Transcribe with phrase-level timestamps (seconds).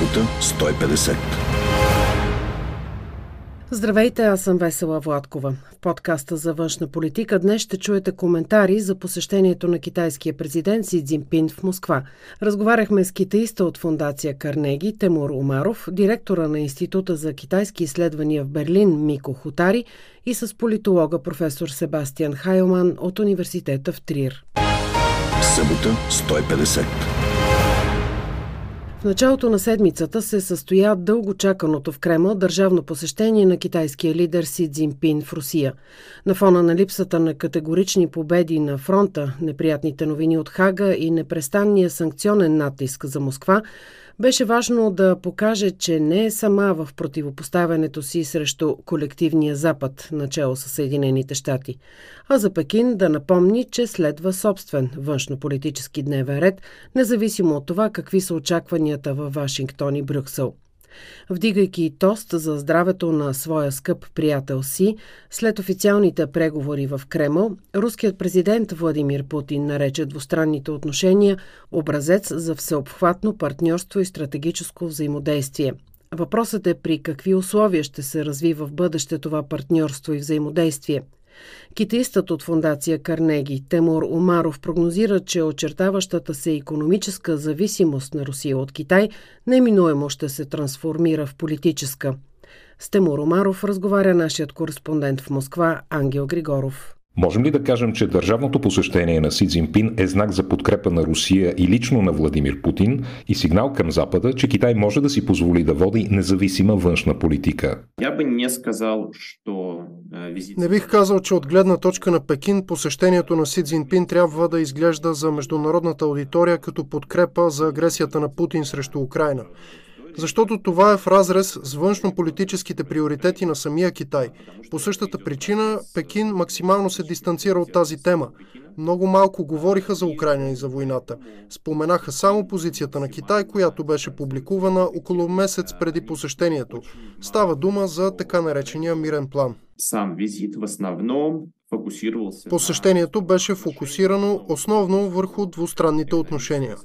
[0.00, 1.16] Събота 150.
[3.70, 5.54] Здравейте, аз съм Весела Владкова.
[5.72, 11.04] В подкаста за външна политика днес ще чуете коментари за посещението на китайския президент Си
[11.04, 12.02] Цзинпин в Москва.
[12.42, 18.48] Разговаряхме с китаиста от фундация Карнеги Темур Умаров, директора на Института за китайски изследвания в
[18.48, 19.84] Берлин Мико Хотари
[20.26, 24.44] и с политолога професор Себастиан Хайлман от университета в Трир.
[25.42, 27.19] Събота 150.
[29.00, 34.44] В началото на седмицата се състоя дълго чаканото в Кремъл държавно посещение на китайския лидер
[34.44, 35.72] Си Цзинпин в Русия.
[36.26, 41.90] На фона на липсата на категорични победи на фронта, неприятните новини от Хага и непрестанния
[41.90, 43.62] санкционен натиск за Москва,
[44.20, 50.56] беше важно да покаже, че не е сама в противопоставянето си срещу колективния Запад, начало
[50.56, 51.78] с Съединените щати,
[52.28, 56.62] а за Пекин да напомни, че следва собствен външнополитически дневен ред,
[56.94, 58.34] независимо от това какви са
[58.90, 60.54] очакванията във Вашингтон и Брюксел.
[61.30, 64.96] Вдигайки тост за здравето на своя скъп приятел си,
[65.30, 71.38] след официалните преговори в Кремъл, руският президент Владимир Путин нарече двустранните отношения
[71.72, 75.72] образец за всеобхватно партньорство и стратегическо взаимодействие.
[76.14, 81.02] Въпросът е при какви условия ще се развива в бъдеще това партньорство и взаимодействие–
[81.74, 88.72] Китаистът от фундация Карнеги Темур Умаров прогнозира, че очертаващата се економическа зависимост на Русия от
[88.72, 89.08] Китай
[89.46, 92.14] неминуемо ще се трансформира в политическа.
[92.78, 96.94] С Темур Умаров разговаря нашият кореспондент в Москва Ангел Григоров.
[97.16, 101.02] Можем ли да кажем, че държавното посещение на Си Цзинпин е знак за подкрепа на
[101.02, 105.26] Русия и лично на Владимир Путин и сигнал към Запада, че Китай може да си
[105.26, 107.80] позволи да води независима външна политика?
[108.02, 109.78] Я би не сказал, що
[110.32, 110.58] визит...
[110.58, 114.60] Не бих казал, че от гледна точка на Пекин посещението на Си Цзинпин трябва да
[114.60, 119.44] изглежда за международната аудитория като подкрепа за агресията на Путин срещу Украина
[120.18, 124.28] защото това е в разрез с външно-политическите приоритети на самия Китай.
[124.70, 128.28] По същата причина Пекин максимално се дистанцира от тази тема.
[128.78, 131.16] Много малко говориха за Украина и за войната.
[131.50, 136.80] Споменаха само позицията на Китай, която беше публикувана около месец преди посещението.
[137.20, 139.54] Става дума за така наречения мирен план.
[139.78, 141.40] Сам визит в основном
[142.50, 146.76] Посещението беше фокусирано основно върху двустранните отношения.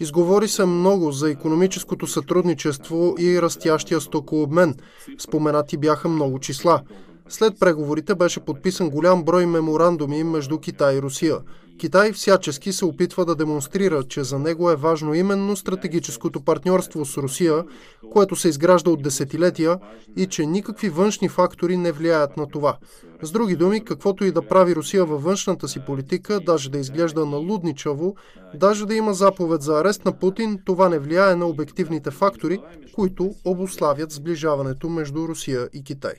[0.00, 4.74] Изговори се много за економическото сътрудничество и растящия стокообмен.
[5.18, 6.82] Споменати бяха много числа.
[7.28, 11.36] След преговорите беше подписан голям брой меморандуми между Китай и Русия.
[11.80, 17.16] Китай всячески се опитва да демонстрира, че за него е важно именно стратегическото партньорство с
[17.16, 17.64] Русия,
[18.12, 19.78] което се изгражда от десетилетия
[20.16, 22.76] и че никакви външни фактори не влияят на това.
[23.22, 27.26] С други думи, каквото и да прави Русия във външната си политика, даже да изглежда
[27.26, 28.16] налудничаво,
[28.54, 32.58] даже да има заповед за арест на Путин, това не влияе на обективните фактори,
[32.94, 36.14] които обославят сближаването между Русия и Китай.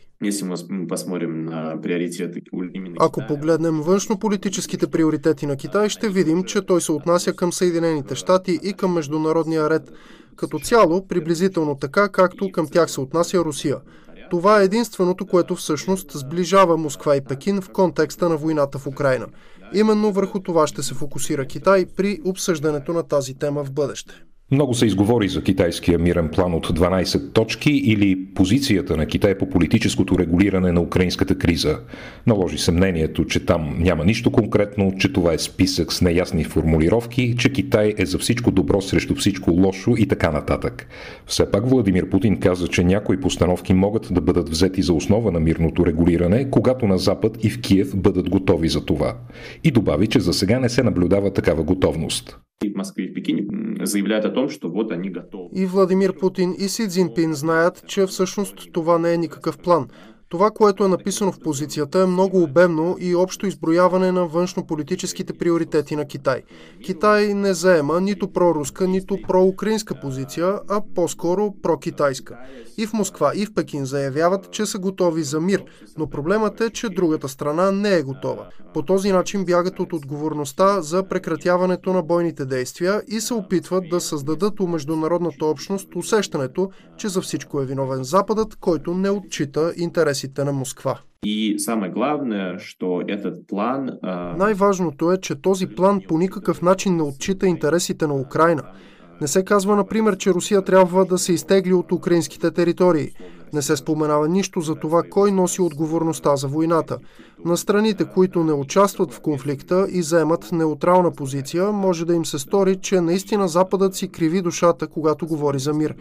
[2.99, 8.59] Ако погледнем външно-политическите приоритети на Китай, ще видим, че той се отнася към Съединените щати
[8.63, 9.91] и към международния ред.
[10.35, 13.77] Като цяло, приблизително така, както към тях се отнася Русия.
[14.29, 19.27] Това е единственото, което всъщност сближава Москва и Пекин в контекста на войната в Украина.
[19.73, 24.13] Именно върху това ще се фокусира Китай при обсъждането на тази тема в бъдеще.
[24.53, 29.49] Много се изговори за китайския мирен план от 12 точки или позицията на Китай по
[29.49, 31.79] политическото регулиране на украинската криза.
[32.27, 37.35] Наложи се мнението, че там няма нищо конкретно, че това е списък с неясни формулировки,
[37.37, 40.87] че Китай е за всичко добро срещу всичко лошо и така нататък.
[41.25, 45.39] Все пак Владимир Путин каза, че някои постановки могат да бъдат взети за основа на
[45.39, 49.17] мирното регулиране, когато на Запад и в Киев бъдат готови за това.
[49.63, 52.37] И добави, че за сега не се наблюдава такава готовност.
[52.69, 53.41] в Москве и в Пекине
[53.85, 55.49] заявляют о том, что вот они готовы.
[55.53, 59.89] И Владимир Путин и Си Цзинпин знаят, че всъщност това не е никакъв план.
[60.31, 65.95] Това, което е написано в позицията е много обемно и общо изброяване на външно-политическите приоритети
[65.95, 66.43] на Китай.
[66.85, 72.37] Китай не заема нито проруска, нито проукраинска позиция, а по-скоро прокитайска.
[72.77, 75.63] И в Москва, и в Пекин заявяват, че са готови за мир,
[75.97, 78.47] но проблемът е, че другата страна не е готова.
[78.73, 84.01] По този начин бягат от отговорността за прекратяването на бойните действия и се опитват да
[84.01, 89.73] създадат у международната общност усещането, че за всичко е виновен Западът, който не отчита
[90.21, 90.99] интересите на Москва.
[91.23, 93.89] И самое главное, что этот план...
[94.37, 98.63] Най-важното е, че този план по никакъв начин не отчита интересите на Украина.
[99.21, 103.11] Не се казва, например, че Русия трябва да се изтегли от украинските територии.
[103.53, 106.97] Не се споменава нищо за това кой носи отговорността за войната.
[107.45, 112.39] На страните, които не участват в конфликта и заемат неутрална позиция, може да им се
[112.39, 115.95] стори, че наистина Западът си криви душата, когато говори за мир.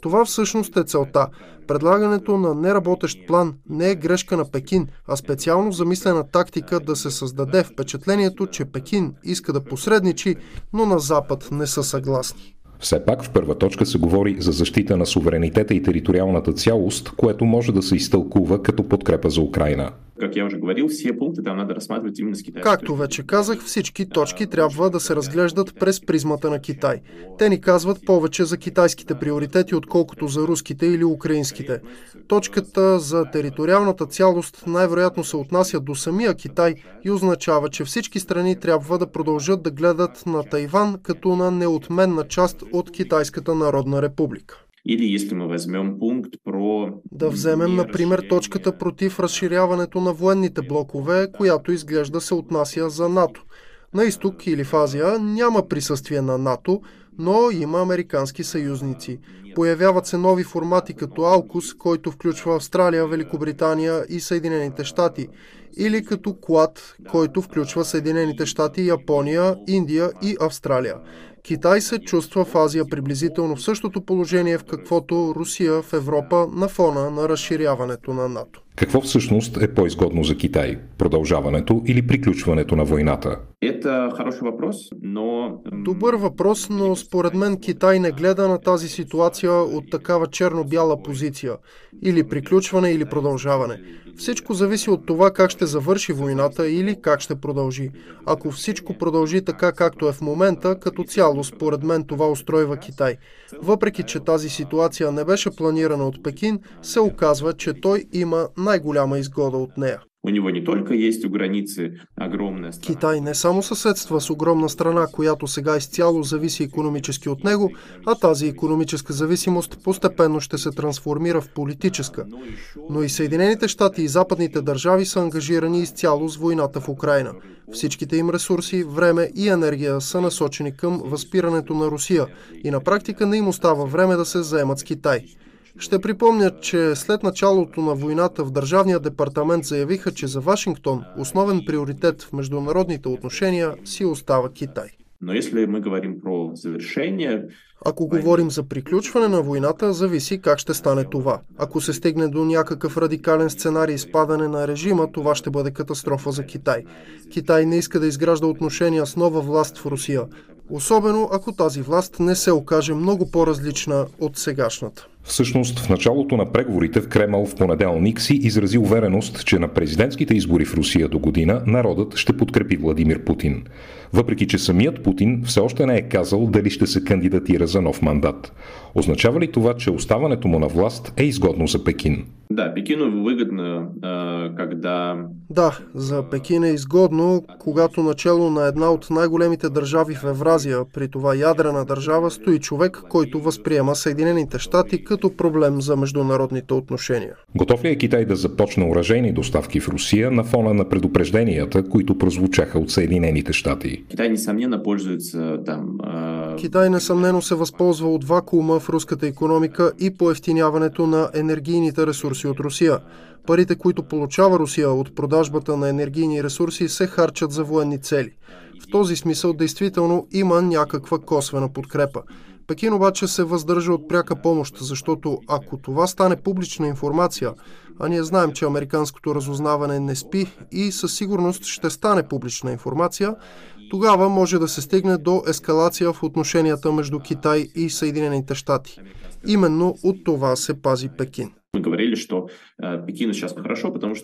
[0.00, 1.26] Това всъщност е целта.
[1.66, 7.10] Предлагането на неработещ план не е грешка на Пекин, а специално замислена тактика да се
[7.10, 10.36] създаде впечатлението, че Пекин иска да посредничи,
[10.72, 12.56] но на Запад не са съгласни.
[12.80, 17.44] Все пак в първа точка се говори за защита на суверенитета и териториалната цялост, което
[17.44, 19.90] може да се изтълкува като подкрепа за Украина.
[22.42, 27.00] Китайской Както вече казах, всички точки трябва да се разглеждат през призмата на Китай.
[27.38, 31.80] Те ни казват повече за китайските приоритети, отколкото за руските или украинските.
[32.28, 36.74] Точката за териториалната цялост най-вероятно се отнася до самия Китай
[37.04, 42.24] и означава, че всички страни трябва да продължат да гледат на Тайван като на неотменна
[42.28, 44.64] част от Китайската народна република.
[44.86, 47.00] Или если мы возьмем пункт про...
[47.12, 53.44] Да вземем, например, точката против разширяването на военните блокове, която изглежда се отнася за НАТО.
[53.94, 56.80] На изток или в Азия няма присъствие на НАТО,
[57.18, 59.18] но има американски съюзници.
[59.54, 65.28] Появяват се нови формати като Алкус, който включва Австралия, Великобритания и Съединените щати,
[65.76, 70.94] или като Куад, който включва Съединените щати, Япония, Индия и Австралия.
[71.42, 76.68] Китай се чувства в Азия приблизително в същото положение, в каквото Русия в Европа на
[76.68, 78.62] фона на разширяването на НАТО.
[78.80, 80.78] Какво всъщност е по-изгодно за Китай?
[80.98, 83.38] Продължаването или приключването на войната?
[83.62, 85.58] Это хороший вопрос, но...
[85.72, 91.52] Добър въпрос, но според мен Китай не гледа на тази ситуация от такава черно-бяла позиция.
[92.02, 93.80] Или приключване, или продължаване.
[94.16, 97.90] Всичко зависи от това как ще завърши войната или как ще продължи.
[98.26, 103.16] Ако всичко продължи така както е в момента, като цяло според мен това устройва Китай.
[103.62, 109.18] Въпреки, че тази ситуация не беше планирана от Пекин, се оказва, че той има най-голяма
[109.18, 110.00] изгода от нея.
[110.22, 111.80] У него не только есть у границы
[112.26, 112.86] огромная страна.
[112.86, 117.70] Китай не само съседства с огромна страна, която сега изцяло зависи економически от него,
[118.06, 122.26] а тази економическа зависимост постепенно ще се трансформира в политическа.
[122.90, 127.32] Но и Съединените щати и западните държави са ангажирани изцяло с войната в Украина.
[127.72, 132.26] Всичките им ресурси, време и енергия са насочени към възпирането на Русия
[132.64, 135.24] и на практика не им остава време да се заемат с Китай.
[135.80, 141.60] Ще припомня, че след началото на войната в Държавния департамент заявиха, че за Вашингтон основен
[141.66, 144.88] приоритет в международните отношения си остава Китай.
[145.22, 147.42] Но если мы говорим про завершение,
[147.86, 151.40] Ако говорим за приключване на войната, зависи как ще стане това.
[151.58, 156.46] Ако се стигне до някакъв радикален сценарий спадане на режима, това ще бъде катастрофа за
[156.46, 156.84] Китай.
[157.30, 160.22] Китай не иска да изгражда отношения с нова власт в Русия,
[160.70, 165.06] особено ако тази власт не се окаже много по-различна от сегашната.
[165.22, 170.34] Всъщност, в началото на преговорите в Кремъл в понеделник си изрази увереност, че на президентските
[170.34, 173.64] избори в Русия до година народът ще подкрепи Владимир Путин.
[174.12, 178.02] Въпреки, че самият Путин все още не е казал дали ще се кандидатира за нов
[178.02, 178.52] мандат.
[178.94, 182.24] Означава ли това, че оставането му на власт е изгодно за Пекин?
[182.50, 185.16] да, Пекину выгодно, э, когда
[185.50, 190.59] Да, за Пекин е изгодно, когато начало на една от най-големите държави в Евразия,
[190.94, 197.34] при това ядрена държава, стои човек, който възприема Съединените щати като проблем за международните отношения.
[197.56, 202.18] Готов ли е Китай да започне уражейни доставки в Русия на фона на предупрежденията, които
[202.18, 204.04] прозвучаха от Съединените щати?
[204.08, 205.98] Китай, несомненно, пользуется там...
[206.58, 212.60] Китай несъмнено се възползва от вакуума в руската економика и поевтиняването на енергийните ресурси от
[212.60, 212.98] Русия.
[213.46, 218.30] Парите, които получава Русия от продажбата на енергийни ресурси, се харчат за военни цели.
[218.80, 222.22] В този смисъл действително има някаква косвена подкрепа.
[222.66, 227.54] Пекин обаче се въздържа от пряка помощ, защото ако това стане публична информация,
[228.00, 233.34] а ние знаем, че американското разузнаване не спи и със сигурност ще стане публична информация,
[233.90, 239.00] тогава може да се стигне до ескалация в отношенията между Китай и Съединените щати.
[239.48, 241.50] Именно от това се пази Пекин.
[242.14, 242.46] Что...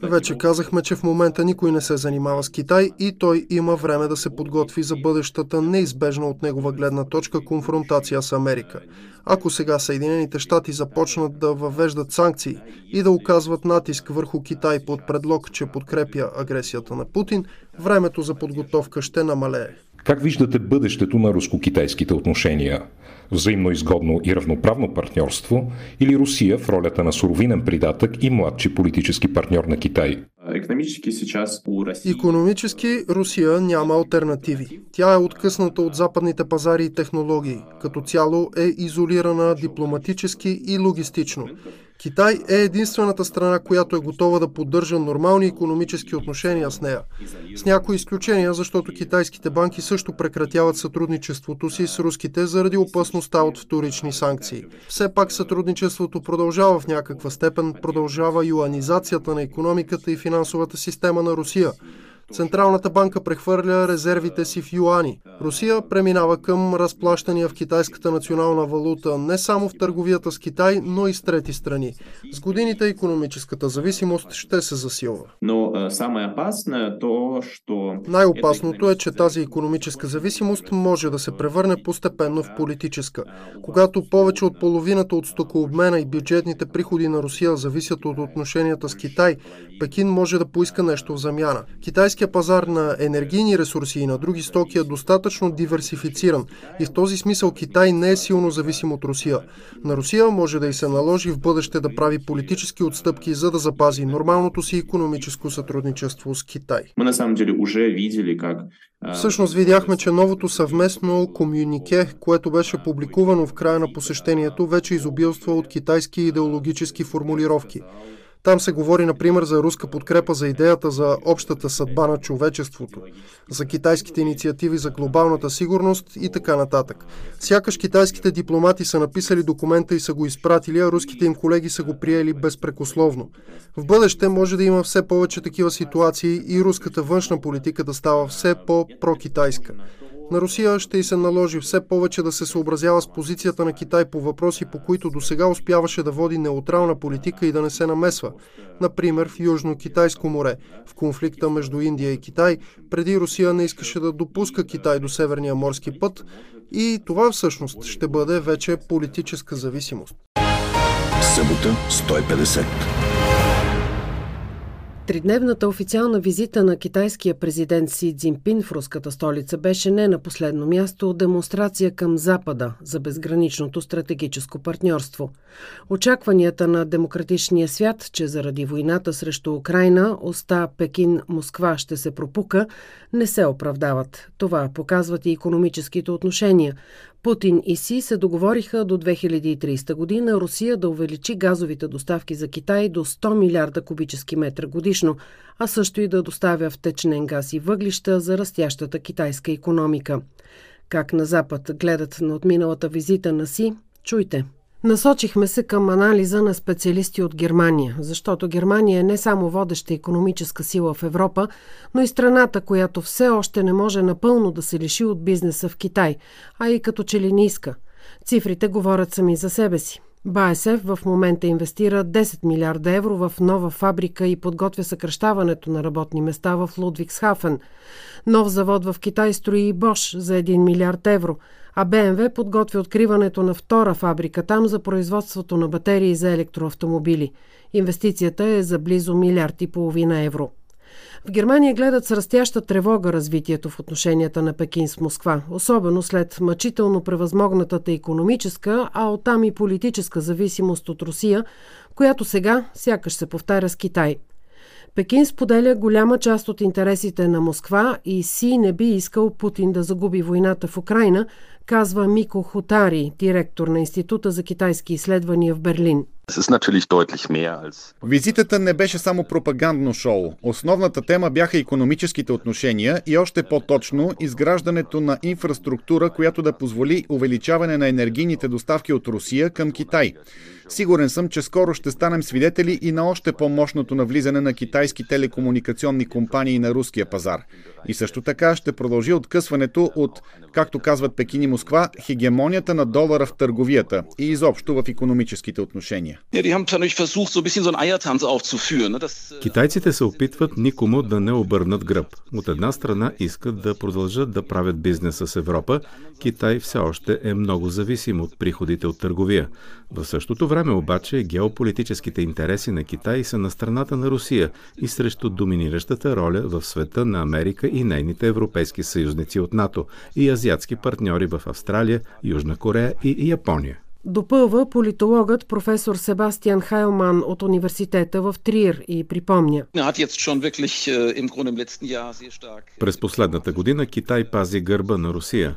[0.03, 4.09] Вече казахме, че в момента никой не се занимава с Китай и той има време
[4.09, 8.81] да се подготви за бъдещата неизбежна от негова гледна точка конфронтация с Америка.
[9.25, 12.59] Ако сега Съединените щати започнат да въвеждат санкции
[12.93, 17.45] и да оказват натиск върху Китай под предлог, че подкрепя агресията на Путин,
[17.81, 19.69] времето за подготовка ще намалее.
[20.05, 22.83] Как виждате бъдещето на руско-китайските отношения?
[23.31, 29.33] Взаимно изгодно и равноправно партньорство или Русия в ролята на суровинен придатък и младши политически
[29.33, 30.25] партньор на Китай?
[30.55, 32.11] Економически сейчас у России...
[32.11, 34.81] Економически Русия няма альтернативи.
[34.93, 37.59] Тя е откъсната от западните пазари и технологии.
[37.83, 41.49] Като цяло е изолирана дипломатически и логистично.
[41.99, 47.01] Китай е единствената страна, която е готова да поддържа нормални економически отношения с нея.
[47.57, 53.59] С някои изключения, защото китайските банки също прекратяват сътрудничеството си с руските заради опасността от
[53.59, 54.65] вторични санкции.
[54.89, 61.31] Все пак сътрудничеството продължава в някаква степен, продължава юанизацията на економиката и финансовата система на
[61.31, 61.73] Русия–
[62.33, 65.21] Централната банка прехвърля резервите си в юани.
[65.41, 71.09] Русия преминава към разплащания в китайската национална валута не само в търговията с Китай, но
[71.09, 71.95] и с трети страни.
[72.33, 75.25] С годините економическата зависимост ще се засилва.
[75.43, 77.95] Но самое опасное то, что...
[78.09, 83.25] Най-опасното е, че тази економическа зависимост може да се превърне постепенно в политическа.
[83.63, 88.95] Когато повече от половината от стокообмена и бюджетните приходи на Русия зависят от отношенията с
[88.95, 89.37] Китай,
[89.81, 91.63] Пекин може да поиска нещо в замяна.
[92.17, 96.45] Китайския пазар на енергийни ресурси и на други стоки е достатъчно диверсифициран
[96.81, 99.39] и в този смисъл Китай не е силно зависим от Русия.
[99.85, 103.59] На Русия може да и се наложи в бъдеще да прави политически отстъпки, за да
[103.59, 106.83] запази нормалното си економическо сътрудничество с Китай.
[109.15, 115.55] Всъщност видяхме, че новото съвместно комюнике, което беше публикувано в края на посещението, вече изобилства
[115.55, 117.81] от китайски идеологически формулировки.
[118.43, 123.01] Там се говори, например, за руска подкрепа за идеята за общата съдба на човечеството,
[123.51, 127.05] за китайските инициативи за глобалната сигурност и така нататък.
[127.41, 131.83] Сякаш китайските дипломати са написали документа и са го изпратили, а руските им колеги са
[131.83, 133.31] го приели безпрекословно.
[133.77, 138.27] В бъдеще може да има все повече такива ситуации и руската външна политика да става
[138.27, 139.75] все по-прокитайска.
[140.31, 144.05] На Русия ще й се наложи все повече да се съобразява с позицията на Китай
[144.05, 147.87] по въпроси, по които до сега успяваше да води неутрална политика и да не се
[147.87, 148.33] намесва.
[148.81, 150.55] Например, в Южно-Китайско море,
[150.87, 152.59] в конфликта между Индия и Китай,
[152.91, 156.25] преди Русия не искаше да допуска Китай до Северния морски път
[156.73, 160.15] и това всъщност ще бъде вече политическа зависимост.
[161.35, 163.16] Събота 150.
[165.07, 170.67] Тридневната официална визита на китайския президент Си Цзинпин в руската столица беше не на последно
[170.67, 175.31] място демонстрация към Запада за безграничното стратегическо партньорство.
[175.91, 182.67] Очакванията на демократичния свят, че заради войната срещу Украина оста Пекин-Москва ще се пропука,
[183.13, 184.29] не се оправдават.
[184.39, 186.75] Това показват и економическите отношения.
[187.27, 192.89] Путин и Си се договориха до 2030 година Русия да увеличи газовите доставки за Китай
[192.89, 195.17] до 100 милиарда кубически метра годишно,
[195.59, 200.21] а също и да доставя втечнен газ и въглища за растящата китайска економика.
[200.89, 203.73] Как на Запад гледат на отминалата визита на Си,
[204.05, 204.45] чуйте.
[204.85, 210.65] Насочихме се към анализа на специалисти от Германия, защото Германия е не само водеща економическа
[210.65, 211.49] сила в Европа,
[211.95, 215.77] но и страната, която все още не може напълно да се лиши от бизнеса в
[215.77, 216.17] Китай,
[216.59, 217.75] а и като че ли не иска.
[218.25, 220.01] Цифрите говорят сами за себе си.
[220.25, 226.21] БАСФ в момента инвестира 10 милиарда евро в нова фабрика и подготвя съкръщаването на работни
[226.21, 227.59] места в Лудвигсхафен.
[228.27, 231.37] Нов завод в Китай строи и Бош за 1 милиард евро–
[231.79, 237.33] а БМВ подготвя откриването на втора фабрика там за производството на батерии за електроавтомобили.
[237.73, 240.51] Инвестицията е за близо милиард и половина евро.
[241.29, 246.41] В Германия гледат с растяща тревога развитието в отношенията на Пекин с Москва, особено след
[246.41, 251.45] мъчително превъзмогнатата економическа, а оттам и политическа зависимост от Русия,
[251.95, 254.17] която сега сякаш се повтаря с Китай–
[254.97, 259.83] Пекин споделя голяма част от интересите на Москва и Си не би искал Путин да
[259.83, 261.27] загуби войната в Украина,
[261.67, 266.05] казва Мико Хотари, директор на Института за китайски изследвания в Берлин.
[268.05, 270.33] Визитата не беше само пропагандно шоу.
[270.43, 277.77] Основната тема бяха економическите отношения и още по-точно изграждането на инфраструктура, която да позволи увеличаване
[277.79, 280.15] на енергийните доставки от Русия към Китай.
[280.69, 286.07] Сигурен съм, че скоро ще станем свидетели и на още по-мощното навлизане на китайски телекомуникационни
[286.07, 287.41] компании на руския пазар.
[287.89, 293.27] И също така ще продължи откъсването от, както казват Пекин и Москва, хегемонията на долара
[293.27, 296.21] в търговията и изобщо в економическите отношения.
[299.43, 302.07] Китайците се опитват никому да не обърнат гръб.
[302.35, 305.81] От една страна искат да продължат да правят бизнес с Европа.
[306.19, 309.49] Китай все още е много зависим от приходите от търговия.
[309.91, 315.31] В същото време обаче геополитическите интереси на Китай са на страната на Русия и срещу
[315.31, 319.87] доминиращата роля в света на Америка и нейните европейски съюзници от НАТО
[320.17, 323.79] и азиатски партньори в Австралия, Южна Корея и Япония.
[324.05, 329.65] Допълва политологът професор Себастиан Хайлман от университета в Триер и припомня.
[332.81, 335.57] През последната година Китай пази гърба на Русия.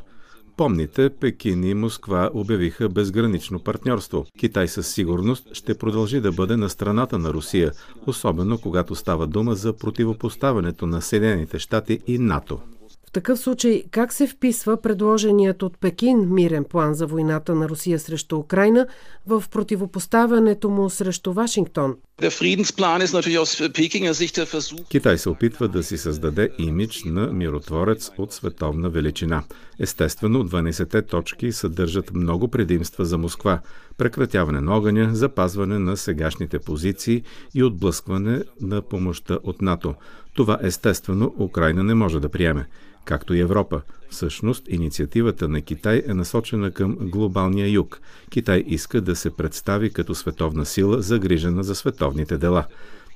[0.60, 4.26] Помните, Пекин и Москва обявиха безгранично партньорство.
[4.38, 7.72] Китай със сигурност ще продължи да бъде на страната на Русия,
[8.06, 12.60] особено когато става дума за противопоставянето на Съединените щати и НАТО.
[13.10, 17.98] В такъв случай, как се вписва предложеният от Пекин мирен план за войната на Русия
[17.98, 18.86] срещу Украина
[19.26, 21.96] в противопоставянето му срещу Вашингтон?
[24.88, 29.42] Китай се опитва да си създаде имидж на миротворец от световна величина.
[29.78, 33.60] Естествено, 12-те точки съдържат много предимства за Москва.
[33.98, 37.22] Прекратяване на огъня, запазване на сегашните позиции
[37.54, 39.94] и отблъскване на помощта от НАТО.
[40.34, 42.66] Това естествено Украина не може да приеме
[43.04, 43.82] както и Европа.
[44.10, 48.00] Всъщност, инициативата на Китай е насочена към глобалния юг.
[48.30, 52.64] Китай иска да се представи като световна сила, загрижена за световните дела.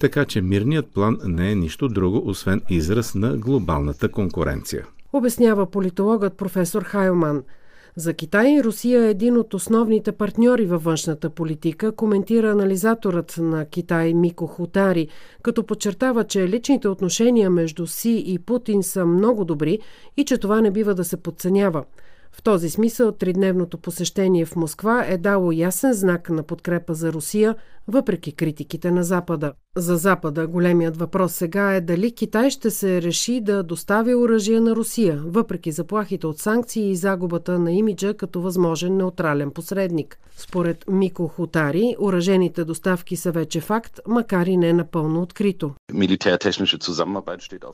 [0.00, 4.86] Така че мирният план не е нищо друго, освен израз на глобалната конкуренция.
[5.12, 7.42] Обяснява политологът професор Хайлман–
[7.96, 14.14] за Китай Русия е един от основните партньори във външната политика, коментира анализаторът на Китай
[14.14, 15.08] Мико Хутари,
[15.42, 19.78] като подчертава, че личните отношения между Си и Путин са много добри
[20.16, 21.84] и че това не бива да се подценява.
[22.32, 27.54] В този смисъл тридневното посещение в Москва е дало ясен знак на подкрепа за Русия,
[27.88, 29.52] въпреки критиките на Запада.
[29.76, 34.76] За Запада големият въпрос сега е дали Китай ще се реши да достави оръжие на
[34.76, 40.18] Русия, въпреки заплахите от санкции и загубата на имиджа като възможен неутрален посредник.
[40.36, 45.74] Според Мико Хутари, оръжените доставки са вече факт, макар и не напълно открито.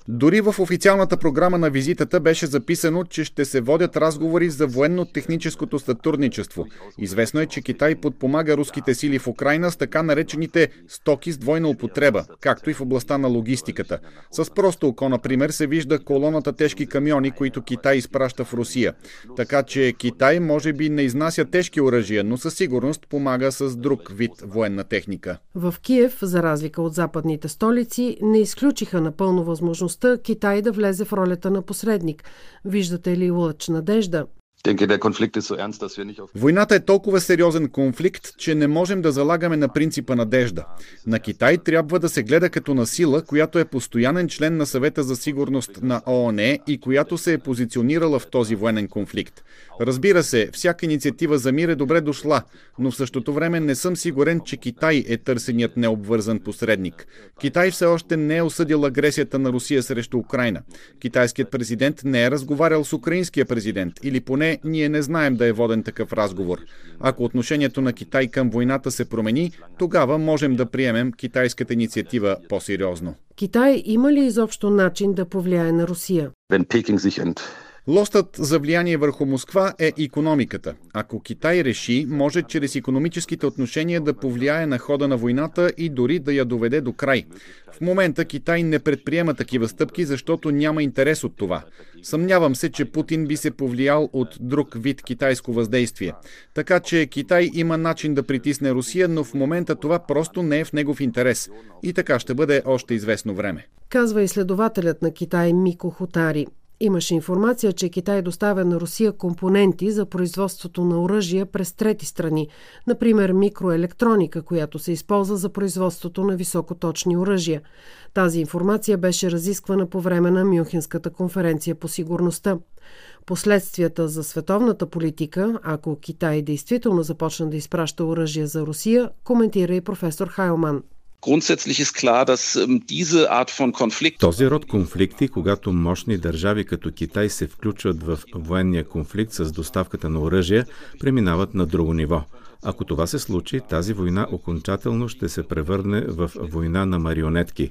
[0.08, 5.78] Дори в официалната програма на визитата беше записано, че ще се водят разговори за военно-техническото
[5.78, 6.66] сътрудничество.
[6.98, 11.68] Известно е, че Китай подпомага руските сили в Украина с така наречените стоки с двойна
[11.68, 11.89] употреба,
[12.40, 13.98] както и в областта на логистиката.
[14.30, 18.94] С просто око, например, се вижда колоната тежки камиони, които Китай изпраща в Русия.
[19.36, 24.10] Така че Китай може би не изнася тежки оръжия, но със сигурност помага с друг
[24.12, 25.38] вид военна техника.
[25.54, 31.12] В Киев, за разлика от западните столици, не изключиха напълно възможността Китай да влезе в
[31.12, 32.24] ролята на посредник.
[32.64, 34.26] Виждате ли лъч надежда?
[36.34, 40.64] Войната е толкова сериозен конфликт, че не можем да залагаме на принципа надежда.
[41.06, 45.02] На Китай трябва да се гледа като на сила, която е постоянен член на съвета
[45.02, 49.44] за сигурност на ООН и която се е позиционирала в този военен конфликт.
[49.80, 52.42] Разбира се, всяка инициатива за мир е добре дошла,
[52.78, 57.06] но в същото време не съм сигурен, че Китай е търсеният необвързан посредник.
[57.40, 60.62] Китай все още не е осъдил агресията на Русия срещу Украина.
[61.00, 65.52] Китайският президент не е разговарял с украинския президент или поне ние не знаем да е
[65.52, 66.58] воден такъв разговор.
[67.00, 73.14] Ако отношението на Китай към войната се промени, тогава можем да приемем китайската инициатива по-сериозно.
[73.36, 76.30] Китай има ли изобщо начин да повлияе на Русия?
[77.88, 80.74] Лостът за влияние върху Москва е економиката.
[80.94, 86.18] Ако Китай реши, може чрез економическите отношения да повлияе на хода на войната и дори
[86.18, 87.24] да я доведе до край.
[87.72, 91.62] В момента Китай не предприема такива стъпки, защото няма интерес от това.
[92.02, 96.12] Съмнявам се, че Путин би се повлиял от друг вид китайско въздействие.
[96.54, 100.64] Така че Китай има начин да притисне Русия, но в момента това просто не е
[100.64, 101.50] в негов интерес.
[101.82, 103.66] И така ще бъде още известно време.
[103.88, 106.46] Казва изследователят на Китай Мико Хотари.
[106.82, 112.48] Имаше информация, че Китай доставя на Русия компоненти за производството на оръжия през трети страни,
[112.86, 117.62] например микроелектроника, която се използва за производството на високоточни оръжия.
[118.14, 122.58] Тази информация беше разисквана по време на Мюнхенската конференция по сигурността.
[123.26, 129.80] Последствията за световната политика, ако Китай действително започна да изпраща оръжия за Русия, коментира и
[129.80, 130.82] професор Хайлман.
[131.22, 132.80] Ähm,
[134.18, 140.08] Този род конфликти, когато мощни държави като Китай се включват в военния конфликт с доставката
[140.08, 140.66] на оръжия,
[141.00, 142.24] преминават на друго ниво.
[142.64, 147.70] Ако това се случи, тази война окончателно ще се превърне в война на марионетки,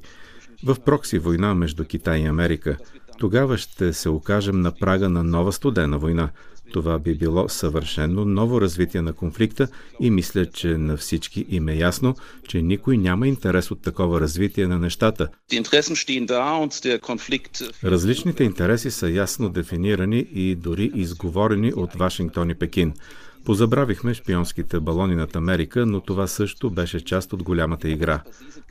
[0.66, 2.78] в прокси война между Китай и Америка.
[3.20, 6.30] Тогава ще се окажем на прага на нова студена война,
[6.70, 9.68] това би било съвършено ново развитие на конфликта
[10.00, 12.16] и мисля, че на всички им е ясно,
[12.48, 15.28] че никой няма интерес от такова развитие на нещата.
[17.84, 22.94] Различните интереси са ясно дефинирани и дори изговорени от Вашингтон и Пекин.
[23.50, 28.22] Позабравихме шпионските балони над Америка, но това също беше част от голямата игра.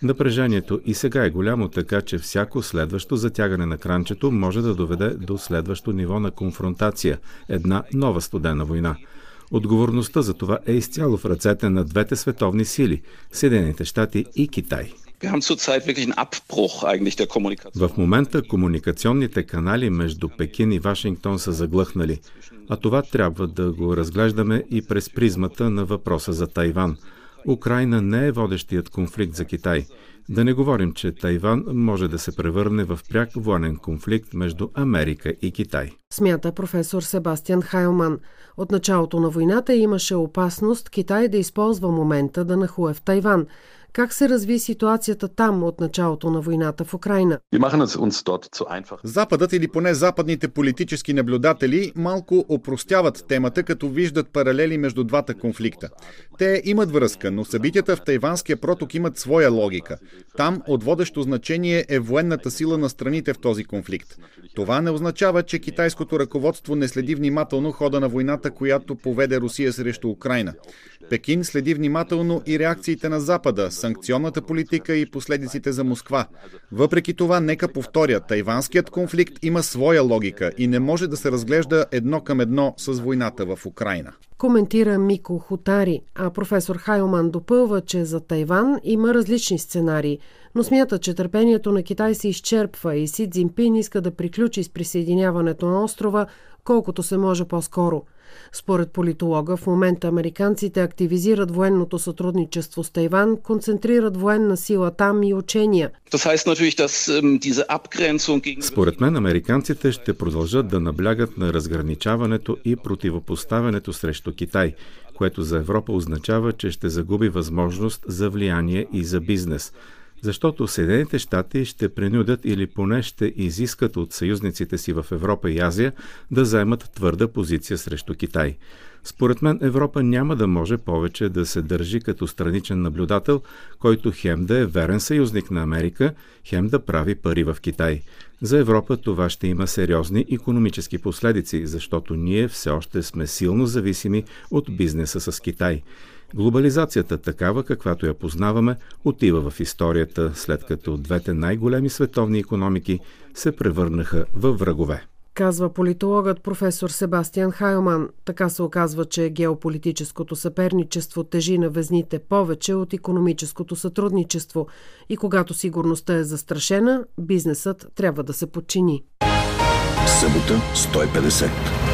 [0.03, 5.09] Напрежението и сега е голямо, така че всяко следващо затягане на кранчето може да доведе
[5.09, 8.97] до следващо ниво на конфронтация, една нова студена война.
[9.51, 14.93] Отговорността за това е изцяло в ръцете на двете световни сили– Съединените щати и Китай.
[17.77, 22.21] В момента комуникационните канали между Пекин и Вашингтон са заглъхнали,
[22.69, 26.97] а това трябва да го разглеждаме и през призмата на въпроса за Тайван.
[27.49, 29.87] Украина не е водещият конфликт за Китай.
[30.29, 35.35] Да не говорим, че Тайван може да се превърне в пряк военен конфликт между Америка
[35.43, 35.91] и Китай.
[36.13, 38.19] Смята професор Себастиан Хайлман.
[38.57, 43.47] От началото на войната имаше опасност Китай да използва момента да нахуе в Тайван–
[43.93, 47.39] как се разви ситуацията там от началото на войната в Украина?
[49.05, 55.89] Западът или поне западните политически наблюдатели малко опростяват темата, като виждат паралели между двата конфликта.
[56.39, 59.99] Те имат връзка, но събитията в Тайванския проток имат своя логика.
[60.37, 64.17] Там от водещо значение е военната сила на страните в този конфликт.
[64.55, 69.73] Това не означава, че китайското ръководство не следи внимателно хода на войната, която поведе Русия
[69.73, 70.55] срещу Украина.
[71.11, 76.27] Пекин следи внимателно и реакциите на Запада, санкционната политика и последиците за Москва.
[76.73, 81.87] Въпреки това, нека повторя, тайванският конфликт има своя логика и не може да се разглежда
[81.93, 84.13] едно към едно с войната в Украина.
[84.39, 90.19] Коментира Мико Хотари, а професор Хайлман допълва, че за Тайван има различни сценарии,
[90.59, 94.69] но смята, че търпението на Китай се изчерпва и Си Цзинпин иска да приключи с
[94.69, 96.27] присъединяването на острова
[96.65, 98.03] колкото се може по-скоро–
[98.53, 105.35] според политолога, в момента американците активизират военното сътрудничество с Тайван, концентрират военна сила там и
[105.35, 105.91] учения.
[106.13, 107.41] Ähm,
[108.63, 114.75] според мен, американците ще продължат да наблягат на разграничаването и противопоставянето срещу Китай,
[115.15, 119.73] което за Европа означава, че ще загуби възможност за влияние и за бизнес–
[120.23, 125.59] защото Съединените щати ще принудят или поне ще изискат от съюзниците си в Европа и
[125.59, 125.93] Азия
[126.31, 128.57] да заемат твърда позиция срещу Китай.
[129.05, 133.43] Според мен Европа няма да може повече да се държи като страничен наблюдател,
[133.79, 138.03] който хем да е верен съюзник на Америка, хем да прави пари в Китай.
[138.43, 144.25] За Европа това ще има сериозни економически последици, защото ние все още сме силно зависими
[144.51, 145.83] от бизнеса с Китай.
[146.35, 153.01] Глобализацията, такава каквато я познаваме, отива в историята, след като двете най-големи световни економики
[153.35, 155.07] се превърнаха в врагове.
[155.35, 158.09] Казва политологът професор Себастиан Хайлман.
[158.25, 164.67] Така се оказва, че геополитическото съперничество тежи на везните повече от економическото сътрудничество
[165.09, 169.05] и когато сигурността е застрашена, бизнесът трябва да се подчини.
[170.07, 171.88] Събота 150.